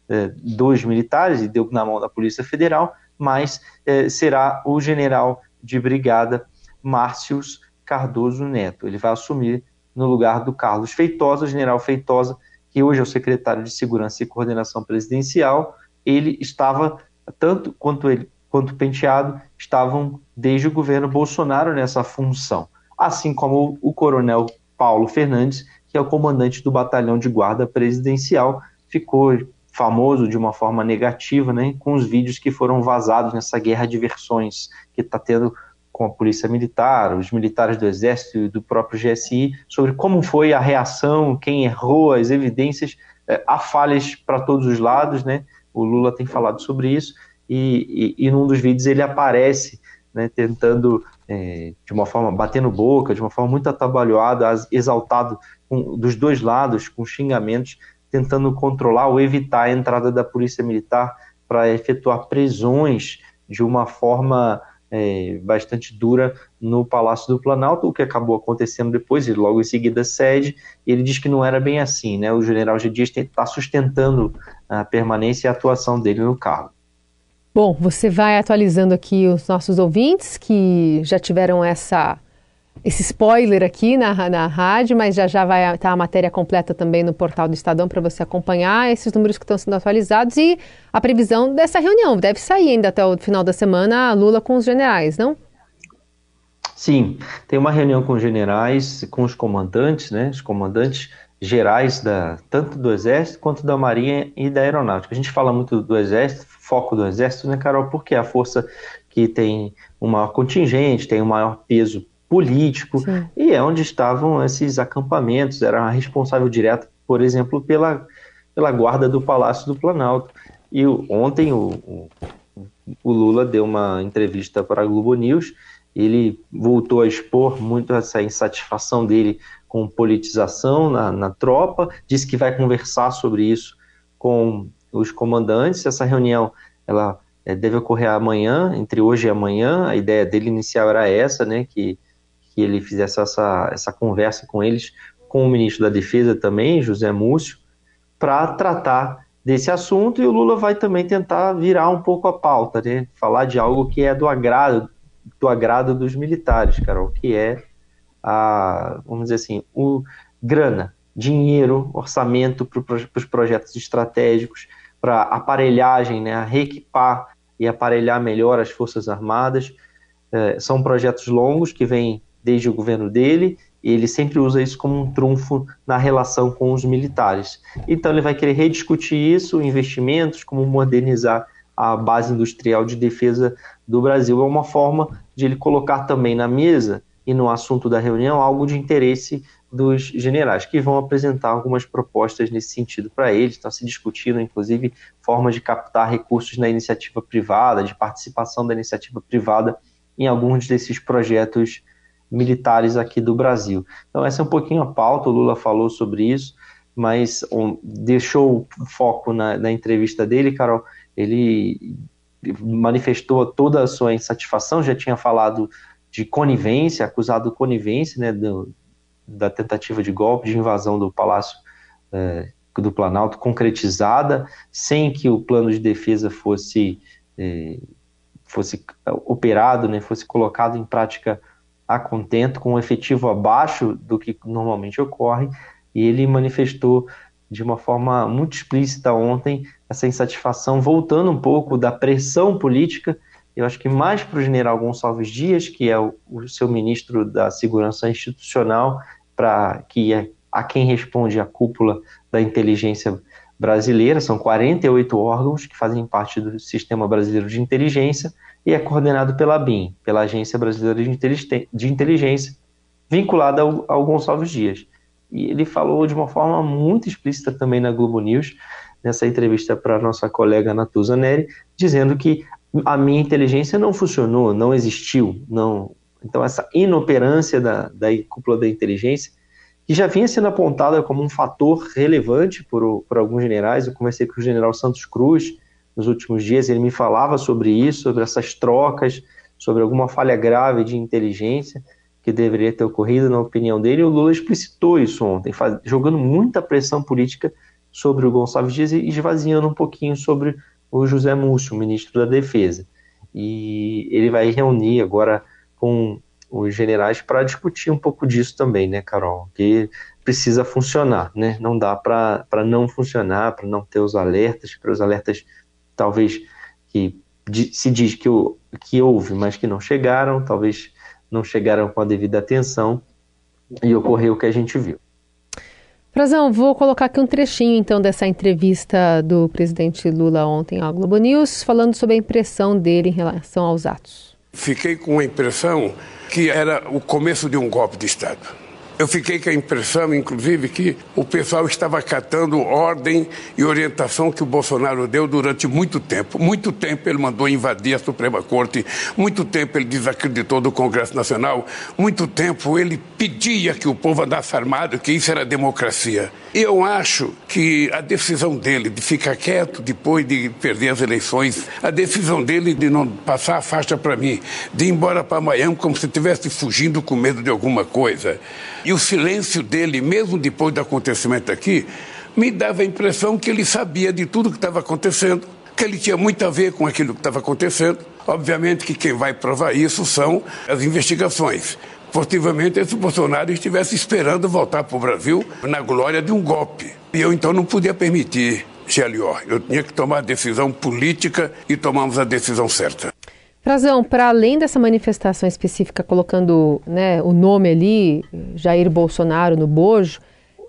eh, 0.09 0.33
dos 0.37 0.85
militares 0.85 1.43
e 1.43 1.49
deu 1.49 1.69
na 1.71 1.85
mão 1.85 2.01
da 2.01 2.09
Polícia 2.09 2.43
Federal, 2.43 2.95
mas 3.19 3.61
eh, 3.85 4.09
será 4.09 4.63
o 4.65 4.81
general 4.81 5.43
de 5.63 5.79
brigada 5.79 6.47
Márcios 6.83 7.61
Cardoso 7.85 8.45
Neto. 8.45 8.87
Ele 8.87 8.99
vai 8.99 9.13
assumir 9.13 9.65
no 9.95 10.07
lugar 10.07 10.45
do 10.45 10.53
Carlos 10.53 10.93
Feitosa, 10.93 11.45
o 11.45 11.49
general 11.49 11.79
Feitosa, 11.79 12.37
que 12.71 12.83
hoje 12.83 13.01
é 13.01 13.03
o 13.03 13.07
secretário 13.07 13.63
de 13.63 13.71
Segurança 13.71 14.23
e 14.23 14.27
Coordenação 14.27 14.83
Presidencial, 14.83 15.77
ele 16.05 16.39
estava, 16.41 16.99
tanto 17.39 17.73
quanto 17.79 18.11
ele 18.11 18.29
quanto 18.49 18.75
Penteado, 18.75 19.41
estavam 19.59 20.21
desde 20.37 20.69
o 20.69 20.71
governo 20.71 21.09
Bolsonaro 21.09 21.73
nessa 21.73 22.05
função. 22.05 22.69
Assim 22.99 23.33
como 23.33 23.79
o 23.81 23.95
coronel 23.95 24.45
Paulo 24.77 25.09
Fernandes, 25.09 25.65
que 25.89 25.97
é 25.97 26.01
o 26.01 26.05
comandante 26.05 26.63
do 26.63 26.71
batalhão 26.71 27.19
de 27.19 27.31
guarda 27.31 27.67
presidencial, 27.67 28.61
ficou 28.89 29.39
famoso 29.73 30.29
de 30.29 30.37
uma 30.37 30.53
forma 30.53 30.85
negativa, 30.85 31.51
né, 31.51 31.75
com 31.79 31.95
os 31.95 32.07
vídeos 32.07 32.39
que 32.39 32.51
foram 32.51 32.83
vazados 32.83 33.33
nessa 33.33 33.59
guerra 33.59 33.87
de 33.87 33.97
versões 33.97 34.69
que 34.93 35.01
está 35.01 35.19
tendo 35.19 35.55
com 35.93 36.07
a 36.07 36.11
polícia 36.11 36.49
militar, 36.49 37.17
os 37.17 37.31
militares 37.31 37.77
do 37.77 37.87
exército 37.87 38.39
e 38.39 38.49
do 38.49 38.63
próprio 38.63 38.99
GSI, 38.99 39.53
sobre 39.69 39.93
como 39.93 40.23
foi 40.23 40.53
a 40.53 40.59
reação, 40.59 41.37
quem 41.37 41.65
errou, 41.65 42.13
as 42.13 42.31
evidências, 42.31 42.97
é, 43.29 43.43
há 43.47 43.59
falhas 43.59 44.15
para 44.15 44.41
todos 44.41 44.67
os 44.67 44.79
lados, 44.79 45.23
né? 45.23 45.45
O 45.73 45.85
Lula 45.85 46.15
tem 46.15 46.27
falado 46.27 46.61
sobre 46.61 46.89
isso 46.89 47.15
e, 47.49 48.15
e, 48.19 48.27
e 48.27 48.31
num 48.31 48.47
dos 48.47 48.61
vídeos 48.61 48.87
ele 48.87 49.03
aparece, 49.03 49.81
né, 50.15 50.29
tentando 50.29 51.05
é, 51.29 51.75
de 51.85 51.93
uma 51.93 52.07
forma 52.07 52.33
batendo 52.33 52.71
boca, 52.71 53.15
de 53.15 53.21
uma 53.21 53.31
forma 53.31 53.51
muito 53.51 53.69
atabalhoada, 53.69 54.55
exaltado 54.71 55.39
com, 55.69 55.97
dos 55.99 56.17
dois 56.17 56.41
lados, 56.41 56.89
com 56.89 57.05
xingamentos, 57.05 57.79
tentando 58.11 58.55
controlar 58.55 59.09
ou 59.09 59.21
evitar 59.21 59.63
a 59.63 59.71
entrada 59.71 60.13
da 60.13 60.25
polícia 60.25 60.63
militar 60.63 61.15
para 61.49 61.69
efetuar 61.69 62.27
prisões 62.27 63.19
de 63.49 63.63
uma 63.63 63.87
forma 63.87 64.61
é, 64.93 65.41
bastante 65.43 65.99
dura 65.99 66.35
no 66.61 66.85
Palácio 66.85 67.35
do 67.35 67.41
Planalto, 67.41 67.89
o 67.89 67.93
que 67.93 68.03
acabou 68.03 68.37
acontecendo 68.37 68.93
depois, 68.93 69.27
e 69.27 69.33
logo 69.33 69.59
em 69.59 69.65
seguida 69.65 70.05
cede, 70.05 70.55
ele 70.87 71.03
diz 71.03 71.19
que 71.19 71.31
não 71.31 71.43
era 71.43 71.59
bem 71.59 71.81
assim, 71.81 72.19
né? 72.19 72.31
O 72.31 72.43
general 72.43 72.79
G. 72.79 72.91
Dias 72.91 73.11
está 73.17 73.47
sustentando 73.47 74.35
a 74.69 74.85
permanência 74.85 75.47
e 75.47 75.49
a 75.49 75.53
atuação 75.53 75.99
dele 75.99 76.21
no 76.21 76.37
cargo. 76.37 76.71
Bom, 77.55 77.75
você 77.79 78.11
vai 78.11 78.39
atualizando 78.39 78.93
aqui 78.93 79.27
os 79.27 79.49
nossos 79.49 79.79
ouvintes 79.79 80.37
que 80.37 81.01
já 81.05 81.19
tiveram 81.19 81.65
essa 81.65 82.19
esse 82.85 83.03
spoiler 83.03 83.63
aqui 83.63 83.97
na, 83.97 84.29
na 84.29 84.47
rádio, 84.47 84.97
mas 84.97 85.15
já 85.15 85.27
já 85.27 85.45
vai 85.45 85.75
estar 85.75 85.93
a 85.93 85.97
matéria 85.97 86.31
completa 86.31 86.75
também 86.75 87.03
no 87.03 87.13
portal 87.13 87.47
do 87.47 87.55
Estadão 87.55 87.87
para 87.87 88.01
você 88.01 88.23
acompanhar 88.23 88.91
esses 88.91 89.13
números 89.13 89.39
que 89.39 89.45
estão 89.45 89.57
sendo 89.57 89.75
atualizados 89.75 90.37
e 90.37 90.59
a 90.93 91.01
previsão 91.01 91.55
dessa 91.55 91.79
reunião. 91.79 92.17
Deve 92.17 92.41
sair 92.41 92.71
ainda 92.71 92.89
até 92.89 93.05
o 93.05 93.17
final 93.17 93.45
da 93.45 93.53
semana 93.53 94.11
a 94.11 94.13
Lula 94.15 94.41
com 94.41 94.57
os 94.57 94.65
generais, 94.65 95.17
não? 95.17 95.37
Sim, 96.75 97.19
tem 97.47 97.57
uma 97.57 97.71
reunião 97.71 98.03
com 98.03 98.15
os 98.15 98.23
generais, 98.23 99.07
com 99.09 99.23
os 99.23 99.35
comandantes, 99.37 100.11
né? 100.11 100.31
Os 100.31 100.41
comandantes 100.41 101.11
gerais 101.41 102.01
da, 102.01 102.39
tanto 102.51 102.77
do 102.77 102.93
Exército 102.93 103.39
quanto 103.39 103.65
da 103.65 103.77
Marinha 103.77 104.33
e 104.37 104.51
da 104.51 104.63
Aeronáutica. 104.63 105.15
A 105.15 105.17
gente 105.17 105.31
fala 105.31 105.53
muito 105.53 105.81
do 105.81 105.97
Exército, 105.97 106.47
foco 106.49 106.97
do 106.97 107.07
Exército, 107.07 107.47
né, 107.47 107.57
Carol? 107.57 107.89
Porque 107.89 108.17
é 108.17 108.19
a 108.19 108.25
força 108.25 108.67
que 109.09 109.29
tem 109.29 109.73
um 110.01 110.09
maior 110.09 110.29
contingente, 110.29 111.07
tem 111.07 111.23
um 111.23 111.27
maior 111.27 111.63
peso 111.69 112.05
político, 112.33 113.01
Sim. 113.01 113.29
e 113.37 113.53
é 113.53 113.63
onde 113.63 113.83
estavam 113.83 114.43
esses 114.43 114.79
acampamentos, 114.79 115.61
era 115.61 115.91
responsável 115.91 116.49
direto, 116.49 116.89
por 117.07 117.21
exemplo, 117.21 117.61
pela, 117.61 118.07
pela 118.55 118.73
guarda 118.73 119.07
do 119.07 119.21
Palácio 119.21 119.67
do 119.67 119.79
Planalto. 119.79 120.33
E 120.73 120.87
ontem 120.87 121.53
o, 121.53 121.75
o, 121.87 122.09
o 123.05 123.13
Lula 123.13 123.45
deu 123.45 123.65
uma 123.65 124.03
entrevista 124.03 124.65
para 124.65 124.81
a 124.81 124.87
Globo 124.87 125.13
News, 125.13 125.53
ele 125.95 126.41
voltou 126.51 127.03
a 127.03 127.07
expor 127.07 127.61
muito 127.61 127.93
essa 127.93 128.23
insatisfação 128.23 129.05
dele 129.05 129.39
com 129.69 129.87
politização 129.87 130.89
na, 130.89 131.13
na 131.13 131.29
tropa, 131.29 131.91
disse 132.07 132.27
que 132.27 132.39
vai 132.39 132.57
conversar 132.57 133.11
sobre 133.11 133.45
isso 133.45 133.77
com 134.19 134.69
os 134.91 135.13
comandantes. 135.13 135.85
Essa 135.85 136.07
reunião 136.07 136.51
ela 136.87 137.21
é, 137.45 137.55
deve 137.55 137.77
ocorrer 137.77 138.09
amanhã, 138.09 138.75
entre 138.75 139.03
hoje 139.03 139.27
e 139.27 139.31
amanhã. 139.31 139.87
A 139.87 139.97
ideia 139.97 140.25
dele 140.25 140.49
inicial 140.49 140.89
era 140.89 141.07
essa, 141.07 141.45
né, 141.45 141.67
que 141.69 141.99
que 142.55 142.61
ele 142.61 142.81
fizesse 142.81 143.21
essa, 143.21 143.71
essa 143.73 143.93
conversa 143.93 144.47
com 144.47 144.63
eles, 144.63 144.93
com 145.29 145.47
o 145.47 145.49
ministro 145.49 145.85
da 145.85 145.89
Defesa 145.89 146.35
também, 146.35 146.83
José 146.83 147.11
Múcio, 147.11 147.59
para 148.19 148.49
tratar 148.49 149.27
desse 149.45 149.71
assunto 149.71 150.23
e 150.23 150.27
o 150.27 150.31
Lula 150.31 150.57
vai 150.57 150.75
também 150.75 151.07
tentar 151.07 151.55
virar 151.55 151.89
um 151.89 152.03
pouco 152.03 152.29
a 152.29 152.39
pauta, 152.39 152.81
né? 152.81 153.09
Falar 153.15 153.47
de 153.47 153.59
algo 153.59 153.89
que 153.89 154.03
é 154.03 154.15
do 154.15 154.29
agrado 154.29 154.89
do 155.41 155.49
agrado 155.49 155.95
dos 155.95 156.15
militares, 156.15 156.79
Carol, 156.81 157.11
que 157.11 157.35
é 157.35 157.63
a, 158.23 159.01
vamos 159.07 159.25
dizer 159.25 159.37
assim, 159.37 159.63
o 159.75 160.03
grana, 160.43 160.95
dinheiro, 161.15 161.91
orçamento 161.93 162.65
para 162.65 162.97
os 163.17 163.25
projetos 163.25 163.75
estratégicos, 163.77 164.69
para 165.01 165.23
aparelhagem, 165.23 166.21
né, 166.21 166.45
reequipar 166.45 167.29
e 167.59 167.67
aparelhar 167.67 168.21
melhor 168.21 168.59
as 168.61 168.71
Forças 168.71 169.09
Armadas. 169.09 169.75
É, 170.31 170.59
são 170.59 170.83
projetos 170.83 171.27
longos 171.27 171.73
que 171.73 171.85
vêm 171.85 172.23
desde 172.43 172.69
o 172.69 172.75
governo 172.75 173.09
dele, 173.09 173.59
e 173.83 173.91
ele 173.91 174.07
sempre 174.07 174.39
usa 174.39 174.63
isso 174.63 174.79
como 174.79 175.01
um 175.01 175.13
trunfo 175.13 175.67
na 175.87 175.97
relação 175.97 176.51
com 176.51 176.73
os 176.73 176.85
militares. 176.85 177.61
Então 177.89 178.13
ele 178.13 178.21
vai 178.21 178.35
querer 178.35 178.53
rediscutir 178.53 179.19
isso, 179.19 179.61
investimentos, 179.61 180.45
como 180.45 180.65
modernizar 180.65 181.47
a 181.77 181.97
base 181.97 182.33
industrial 182.33 182.85
de 182.85 182.95
defesa 182.95 183.57
do 183.87 184.01
Brasil. 184.01 184.41
É 184.41 184.45
uma 184.45 184.63
forma 184.63 185.21
de 185.35 185.47
ele 185.47 185.57
colocar 185.57 186.05
também 186.05 186.35
na 186.35 186.47
mesa 186.47 187.03
e 187.27 187.35
no 187.35 187.49
assunto 187.49 187.89
da 187.89 187.99
reunião 187.99 188.41
algo 188.41 188.67
de 188.67 188.79
interesse 188.79 189.45
dos 189.73 190.03
generais, 190.03 190.67
que 190.67 190.81
vão 190.81 190.99
apresentar 190.99 191.49
algumas 191.49 191.85
propostas 191.87 192.51
nesse 192.51 192.75
sentido 192.75 193.11
para 193.11 193.33
eles. 193.33 193.55
Estão 193.55 193.71
se 193.71 193.87
discutindo, 193.87 194.41
inclusive, 194.41 194.93
formas 195.23 195.55
de 195.55 195.61
captar 195.61 196.11
recursos 196.11 196.59
na 196.59 196.69
iniciativa 196.69 197.23
privada, 197.23 197.83
de 197.83 197.95
participação 197.95 198.67
da 198.67 198.75
iniciativa 198.75 199.21
privada 199.21 199.77
em 200.19 200.27
alguns 200.27 200.69
desses 200.69 200.99
projetos 200.99 201.83
militares 202.33 202.97
aqui 202.97 203.21
do 203.21 203.35
Brasil. 203.35 203.87
Então, 204.09 204.25
essa 204.25 204.41
é 204.41 204.45
um 204.45 204.49
pouquinho 204.49 204.83
a 204.83 204.87
pauta, 204.87 205.29
o 205.29 205.33
Lula 205.33 205.55
falou 205.55 205.91
sobre 205.91 206.25
isso, 206.25 206.55
mas 206.97 207.45
um, 207.53 207.79
deixou 207.83 208.67
o 208.81 208.87
foco 208.87 209.35
na, 209.35 209.59
na, 209.59 209.71
entrevista 209.71 210.27
dele, 210.27 210.53
Carol. 210.53 210.83
Ele 211.15 211.95
manifestou 212.59 213.45
toda 213.45 213.83
a 213.83 213.87
sua 213.87 214.15
insatisfação, 214.15 214.83
já 214.83 214.95
tinha 214.95 215.17
falado 215.17 215.69
de 216.11 216.25
conivência, 216.25 217.05
acusado 217.05 217.51
de 217.51 217.57
conivência, 217.57 218.19
né, 218.19 218.33
do, 218.33 218.73
da 219.29 219.51
tentativa 219.51 220.03
de 220.03 220.11
golpe, 220.11 220.49
de 220.49 220.59
invasão 220.59 220.99
do 220.99 221.13
Palácio 221.13 221.57
é, 222.11 222.51
do 222.75 222.91
Planalto 222.91 223.39
concretizada, 223.39 224.47
sem 224.71 225.13
que 225.13 225.29
o 225.29 225.41
plano 225.41 225.71
de 225.71 225.79
defesa 225.79 226.31
fosse, 226.31 226.99
é, 227.37 227.79
fosse 228.45 228.85
operado, 229.07 229.87
né, 229.87 230.01
fosse 230.01 230.25
colocado 230.25 230.79
em 230.79 230.85
prática 230.85 231.41
a 231.95 231.99
contento, 231.99 232.61
com 232.61 232.75
um 232.75 232.79
efetivo 232.79 233.29
abaixo 233.29 233.95
do 234.03 234.19
que 234.19 234.37
normalmente 234.45 235.01
ocorre, 235.01 235.49
e 235.95 236.07
ele 236.07 236.27
manifestou 236.27 237.07
de 237.51 237.63
uma 237.63 237.77
forma 237.77 238.27
muito 238.27 238.55
explícita 238.55 239.13
ontem 239.13 239.65
essa 239.89 240.07
insatisfação, 240.07 240.81
voltando 240.81 241.31
um 241.31 241.41
pouco 241.41 241.77
da 241.77 241.93
pressão 241.93 242.59
política, 242.59 243.19
eu 243.55 243.67
acho 243.67 243.79
que 243.79 243.89
mais 243.89 244.23
para 244.23 244.39
o 244.39 244.43
general 244.43 244.79
Gonçalves 244.79 245.29
Dias, 245.29 245.69
que 245.69 245.91
é 245.91 245.99
o, 245.99 246.15
o 246.31 246.49
seu 246.49 246.67
ministro 246.67 247.25
da 247.25 247.51
Segurança 247.51 248.09
Institucional, 248.09 248.99
para 249.37 249.83
que 249.89 250.15
é 250.15 250.31
a 250.51 250.63
quem 250.63 250.87
responde 250.87 251.39
a 251.39 251.45
cúpula 251.45 252.01
da 252.31 252.41
inteligência 252.41 253.21
brasileira, 253.63 254.21
são 254.21 254.37
48 254.37 255.17
órgãos 255.17 255.67
que 255.67 255.79
fazem 255.79 256.05
parte 256.05 256.41
do 256.41 256.59
Sistema 256.59 257.07
Brasileiro 257.07 257.47
de 257.47 257.63
Inteligência, 257.63 258.35
e 258.67 258.75
é 258.75 258.79
coordenado 258.81 259.37
pela 259.37 259.57
BIM, 259.57 259.95
pela 260.05 260.23
Agência 260.23 260.59
Brasileira 260.59 261.01
de 261.73 261.89
Inteligência, 261.89 262.57
vinculada 263.09 263.63
ao, 263.63 263.85
ao 263.87 264.05
Gonçalves 264.05 264.51
Dias. 264.51 264.85
E 265.31 265.45
ele 265.45 265.65
falou 265.65 266.05
de 266.09 266.13
uma 266.13 266.27
forma 266.27 266.61
muito 266.61 267.09
explícita 267.09 267.53
também 267.53 267.79
na 267.79 267.93
Globo 267.93 268.19
News, 268.19 268.57
nessa 269.03 269.29
entrevista 269.29 269.77
para 269.77 270.01
nossa 270.01 270.29
colega 270.29 270.75
Natuza 270.75 271.17
Neri, 271.17 271.47
dizendo 271.77 272.17
que 272.17 272.45
a 272.85 272.97
minha 272.97 273.21
inteligência 273.21 273.79
não 273.79 273.93
funcionou, 273.93 274.53
não 274.53 274.75
existiu, 274.75 275.41
não. 275.49 275.95
Então 276.25 276.43
essa 276.43 276.69
inoperância 276.75 277.61
da, 277.61 277.89
da 277.95 278.09
cúpula 278.29 278.59
da 278.59 278.69
inteligência, 278.69 279.33
que 279.87 279.95
já 279.95 280.07
vinha 280.07 280.29
sendo 280.29 280.49
apontada 280.49 281.03
como 281.03 281.23
um 281.23 281.29
fator 281.29 281.89
relevante 281.95 282.65
por, 282.65 283.05
por 283.09 283.19
alguns 283.19 283.43
generais, 283.43 283.87
eu 283.87 283.93
conversei 283.93 284.27
com 284.27 284.41
o 284.41 284.45
general 284.45 284.73
Santos 284.73 285.05
Cruz, 285.05 285.57
nos 285.97 286.07
últimos 286.07 286.43
dias, 286.43 286.69
ele 286.69 286.81
me 286.81 286.91
falava 286.91 287.37
sobre 287.37 287.71
isso, 287.71 288.03
sobre 288.03 288.23
essas 288.23 288.55
trocas, 288.55 289.23
sobre 289.59 289.83
alguma 289.83 290.09
falha 290.09 290.35
grave 290.37 290.85
de 290.85 290.97
inteligência 290.97 291.83
que 292.23 292.33
deveria 292.33 292.73
ter 292.73 292.85
ocorrido, 292.85 293.29
na 293.29 293.41
opinião 293.41 293.81
dele. 293.81 294.03
O 294.03 294.09
Lula 294.09 294.33
explicitou 294.33 294.99
isso 294.99 295.25
ontem, 295.25 295.53
faz, 295.53 295.79
jogando 295.85 296.17
muita 296.17 296.63
pressão 296.63 297.03
política 297.03 297.53
sobre 297.91 298.25
o 298.25 298.31
Gonçalves 298.31 298.75
Dias 298.75 298.93
e 298.93 299.07
esvaziando 299.07 299.69
um 299.69 299.75
pouquinho 299.75 300.17
sobre 300.17 300.57
o 300.91 301.07
José 301.07 301.35
Múcio, 301.35 301.77
ministro 301.77 302.21
da 302.21 302.27
Defesa. 302.27 302.87
E 303.35 304.09
ele 304.11 304.31
vai 304.31 304.51
reunir 304.51 305.03
agora 305.03 305.43
com 305.77 306.21
os 306.53 306.75
generais 306.75 307.23
para 307.23 307.43
discutir 307.43 307.91
um 307.91 307.97
pouco 307.97 308.27
disso 308.27 308.55
também, 308.55 308.87
né, 308.87 309.01
Carol? 309.01 309.49
Que 309.55 309.89
precisa 310.23 310.65
funcionar, 310.65 311.33
né? 311.35 311.57
Não 311.59 311.79
dá 311.79 311.97
para 311.97 312.65
não 312.65 312.87
funcionar, 312.87 313.57
para 313.57 313.67
não 313.67 313.83
ter 313.83 314.01
os 314.01 314.15
alertas, 314.15 314.77
para 314.77 314.93
os 314.93 315.01
alertas 315.01 315.47
talvez 315.97 316.41
que 316.89 317.19
se 317.73 317.91
diz 317.91 318.15
que, 318.15 318.29
que 318.83 319.01
houve, 319.01 319.33
mas 319.33 319.57
que 319.57 319.67
não 319.67 319.81
chegaram, 319.81 320.45
talvez 320.45 320.93
não 321.31 321.43
chegaram 321.43 321.89
com 321.89 322.03
a 322.03 322.05
devida 322.05 322.39
atenção 322.39 323.01
e 323.83 323.95
ocorreu 323.95 324.35
o 324.35 324.39
que 324.39 324.47
a 324.47 324.53
gente 324.53 324.79
viu. 324.79 324.99
Frazão, 326.13 326.53
vou 326.53 326.75
colocar 326.75 327.07
aqui 327.07 327.19
um 327.19 327.27
trechinho 327.27 327.79
então 327.79 327.99
dessa 327.99 328.27
entrevista 328.27 329.23
do 329.23 329.49
presidente 329.49 330.11
Lula 330.11 330.45
ontem 330.45 330.79
ao 330.79 330.93
Globo 330.93 331.17
News, 331.17 331.63
falando 331.63 331.95
sobre 331.95 332.15
a 332.15 332.19
impressão 332.19 332.79
dele 332.79 333.09
em 333.09 333.13
relação 333.13 333.65
aos 333.65 333.87
atos. 333.87 334.32
Fiquei 334.53 334.97
com 334.97 335.19
a 335.19 335.25
impressão 335.25 335.95
que 336.29 336.51
era 336.51 336.89
o 336.91 337.01
começo 337.01 337.49
de 337.49 337.57
um 337.57 337.69
golpe 337.69 337.97
de 337.97 338.07
Estado. 338.07 338.62
Eu 338.99 339.09
fiquei 339.09 339.39
com 339.39 339.51
a 339.51 339.55
impressão, 339.55 340.15
inclusive, 340.15 340.69
que 340.69 340.97
o 341.17 341.25
pessoal 341.25 341.67
estava 341.67 341.99
acatando 341.99 342.61
ordem 342.61 343.27
e 343.57 343.65
orientação 343.65 344.31
que 344.31 344.43
o 344.43 344.47
Bolsonaro 344.47 345.09
deu 345.09 345.27
durante 345.27 345.67
muito 345.67 345.99
tempo. 345.99 346.39
Muito 346.39 346.71
tempo 346.71 347.09
ele 347.09 347.19
mandou 347.19 347.49
invadir 347.49 347.95
a 347.95 347.99
Suprema 347.99 348.43
Corte, 348.43 348.85
muito 349.17 349.45
tempo 349.45 349.79
ele 349.79 349.87
desacreditou 349.87 350.61
do 350.61 350.71
Congresso 350.71 351.17
Nacional, 351.17 351.67
muito 351.97 352.27
tempo 352.27 352.79
ele 352.79 353.01
pedia 353.19 353.75
que 353.75 353.89
o 353.89 353.95
povo 353.95 354.23
andasse 354.23 354.55
armado, 354.55 354.99
que 354.99 355.13
isso 355.13 355.31
era 355.31 355.45
democracia. 355.45 356.31
Eu 356.55 356.85
acho 356.85 357.33
que 357.49 357.91
a 357.95 358.03
decisão 358.03 358.55
dele 358.57 358.91
de 358.91 359.01
ficar 359.01 359.35
quieto 359.37 359.81
depois 359.81 360.27
de 360.27 360.51
perder 360.61 360.91
as 360.91 361.01
eleições, 361.01 361.67
a 361.83 361.91
decisão 361.91 362.43
dele 362.43 362.75
de 362.75 362.91
não 362.91 363.07
passar 363.07 363.57
a 363.57 363.63
faixa 363.63 363.97
para 363.97 364.17
mim, 364.17 364.39
de 364.73 364.85
ir 364.85 364.89
embora 364.89 365.25
para 365.25 365.41
Miami 365.41 365.75
como 365.75 365.97
se 365.97 366.05
estivesse 366.05 366.51
fugindo 366.51 367.01
com 367.01 367.17
medo 367.17 367.43
de 367.43 367.49
alguma 367.49 367.87
coisa, 367.87 368.39
e 368.85 368.93
o 368.93 368.99
silêncio 368.99 369.63
dele, 369.63 370.01
mesmo 370.01 370.37
depois 370.39 370.75
do 370.75 370.81
acontecimento 370.81 371.53
aqui, 371.53 371.87
me 372.37 372.51
dava 372.51 372.83
a 372.83 372.85
impressão 372.85 373.39
que 373.39 373.51
ele 373.51 373.65
sabia 373.65 374.13
de 374.13 374.27
tudo 374.27 374.51
que 374.51 374.57
estava 374.57 374.81
acontecendo, 374.81 375.47
que 375.77 375.85
ele 375.85 375.99
tinha 375.99 376.17
muito 376.17 376.45
a 376.45 376.51
ver 376.51 376.73
com 376.73 376.87
aquilo 376.87 377.15
que 377.15 377.21
estava 377.21 377.39
acontecendo. 377.39 377.99
Obviamente 378.27 378.85
que 378.85 378.95
quem 378.95 379.13
vai 379.13 379.35
provar 379.35 379.75
isso 379.75 380.05
são 380.05 380.43
as 380.69 380.83
investigações. 380.83 381.79
Possivelmente 382.13 382.85
se 382.85 382.95
o 382.95 382.99
Bolsonaro 382.99 383.53
estivesse 383.53 383.95
esperando 383.95 384.49
voltar 384.49 384.85
para 384.85 384.97
o 384.97 385.01
Brasil 385.01 385.45
na 385.63 385.81
glória 385.81 386.21
de 386.21 386.31
um 386.31 386.43
golpe. 386.43 386.93
E 387.13 387.21
eu 387.21 387.33
então 387.33 387.53
não 387.53 387.65
podia 387.65 387.95
permitir, 387.95 388.67
GLO. 388.87 389.37
Eu 389.47 389.61
tinha 389.61 389.83
que 389.83 389.93
tomar 389.93 390.19
a 390.19 390.21
decisão 390.23 390.71
política 390.71 391.53
e 391.69 391.77
tomamos 391.77 392.19
a 392.19 392.25
decisão 392.25 392.69
certa. 392.69 393.13
Frazão, 393.63 394.03
para 394.03 394.29
além 394.29 394.59
dessa 394.59 394.77
manifestação 394.77 395.49
específica, 395.49 396.03
colocando 396.03 396.83
né, 396.85 397.23
o 397.23 397.33
nome 397.33 397.71
ali, 397.71 398.25
Jair 398.57 398.91
Bolsonaro 398.91 399.57
no 399.57 399.69
bojo, 399.69 400.19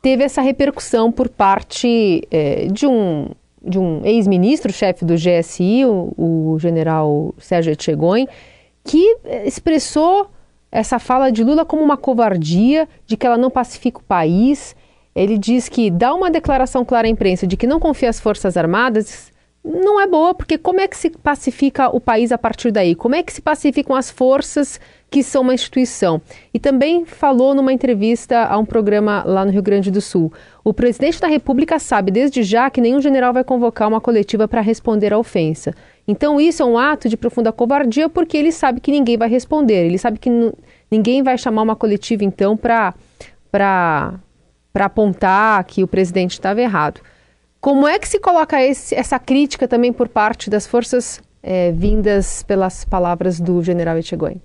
teve 0.04 0.24
essa 0.24 0.42
repercussão 0.42 1.12
por 1.12 1.28
parte 1.28 2.22
é, 2.30 2.68
de 2.68 2.86
um, 2.86 3.30
de 3.66 3.80
um 3.80 4.06
ex-ministro, 4.06 4.72
chefe 4.72 5.04
do 5.04 5.16
GSI, 5.16 5.86
o, 5.86 6.14
o 6.16 6.60
general 6.60 7.34
Sérgio 7.40 7.74
Etchegoin, 7.74 8.28
que 8.84 9.18
é, 9.26 9.48
expressou 9.48 10.30
essa 10.72 11.00
fala 11.00 11.32
de 11.32 11.44
Lula 11.44 11.66
como 11.66 11.82
uma 11.82 11.98
covardia, 11.98 12.88
de 13.08 13.18
que 13.18 13.26
ela 13.26 13.38
não 13.38 13.50
pacifica 13.50 13.98
o 13.98 14.04
país. 14.04 14.76
Ele 15.16 15.40
diz 15.40 15.68
que 15.68 15.90
dá 15.90 16.14
uma 16.14 16.30
declaração 16.30 16.86
clara 16.86 17.08
à 17.08 17.10
imprensa 17.10 17.48
de 17.48 17.58
que 17.58 17.66
não 17.66 17.80
confia 17.80 18.10
as 18.10 18.20
Forças 18.20 18.56
Armadas, 18.56 19.33
não 19.64 20.00
é 20.00 20.06
boa, 20.06 20.34
porque 20.34 20.58
como 20.58 20.82
é 20.82 20.88
que 20.88 20.98
se 20.98 21.10
pacifica 21.10 21.88
o 21.88 22.02
país 22.02 22.34
a 22.34 22.38
partir 22.38 22.70
daí? 22.70 22.96
Como 22.96 23.16
é 23.16 23.24
que 23.24 23.32
se 23.32 23.42
pacificam 23.42 23.96
as 23.96 24.12
forças 24.12 24.78
que 25.10 25.24
são 25.24 25.42
uma 25.42 25.54
instituição? 25.54 26.22
E 26.54 26.60
também 26.60 27.06
falou 27.06 27.56
numa 27.56 27.72
entrevista 27.72 28.44
a 28.44 28.58
um 28.58 28.66
programa 28.66 29.24
lá 29.26 29.46
no 29.46 29.52
Rio 29.52 29.64
Grande 29.64 29.90
do 29.90 30.02
Sul. 30.02 30.34
O 30.66 30.74
presidente 30.74 31.22
da 31.22 31.28
República 31.28 31.80
sabe 31.80 32.12
desde 32.12 32.44
já 32.44 32.70
que 32.70 32.82
nenhum 32.82 33.00
general 33.00 33.32
vai 33.32 33.44
convocar 33.44 33.88
uma 33.88 34.02
coletiva 34.02 34.50
para 34.50 34.60
responder 34.60 35.14
à 35.14 35.18
ofensa. 35.18 35.74
Então 36.06 36.42
isso 36.42 36.62
é 36.62 36.66
um 36.66 36.78
ato 36.78 37.08
de 37.08 37.16
profunda 37.16 37.54
covardia 37.54 38.10
porque 38.10 38.36
ele 38.36 38.52
sabe 38.52 38.82
que 38.82 38.92
ninguém 38.92 39.18
vai 39.18 39.30
responder, 39.30 39.86
ele 39.86 39.98
sabe 39.98 40.20
que 40.20 40.30
ninguém 40.92 41.24
vai 41.24 41.38
chamar 41.38 41.62
uma 41.62 41.76
coletiva 41.76 42.26
então 42.26 42.58
para 42.58 42.94
apontar 44.76 45.64
que 45.64 45.82
o 45.82 45.88
presidente 45.88 46.32
estava 46.32 46.62
errado. 46.62 47.00
Como 47.64 47.88
é 47.88 47.98
que 47.98 48.10
se 48.10 48.20
coloca 48.20 48.62
esse, 48.62 48.94
essa 48.94 49.18
crítica 49.18 49.70
também 49.70 49.94
por 49.94 50.10
parte 50.10 50.50
das 50.50 50.68
forças 50.68 51.24
é, 51.42 51.72
vindas 51.72 52.44
pelas 52.44 52.84
palavras 52.84 53.40
do 53.40 53.64
general 53.64 53.98
Etchegoin? 53.98 54.42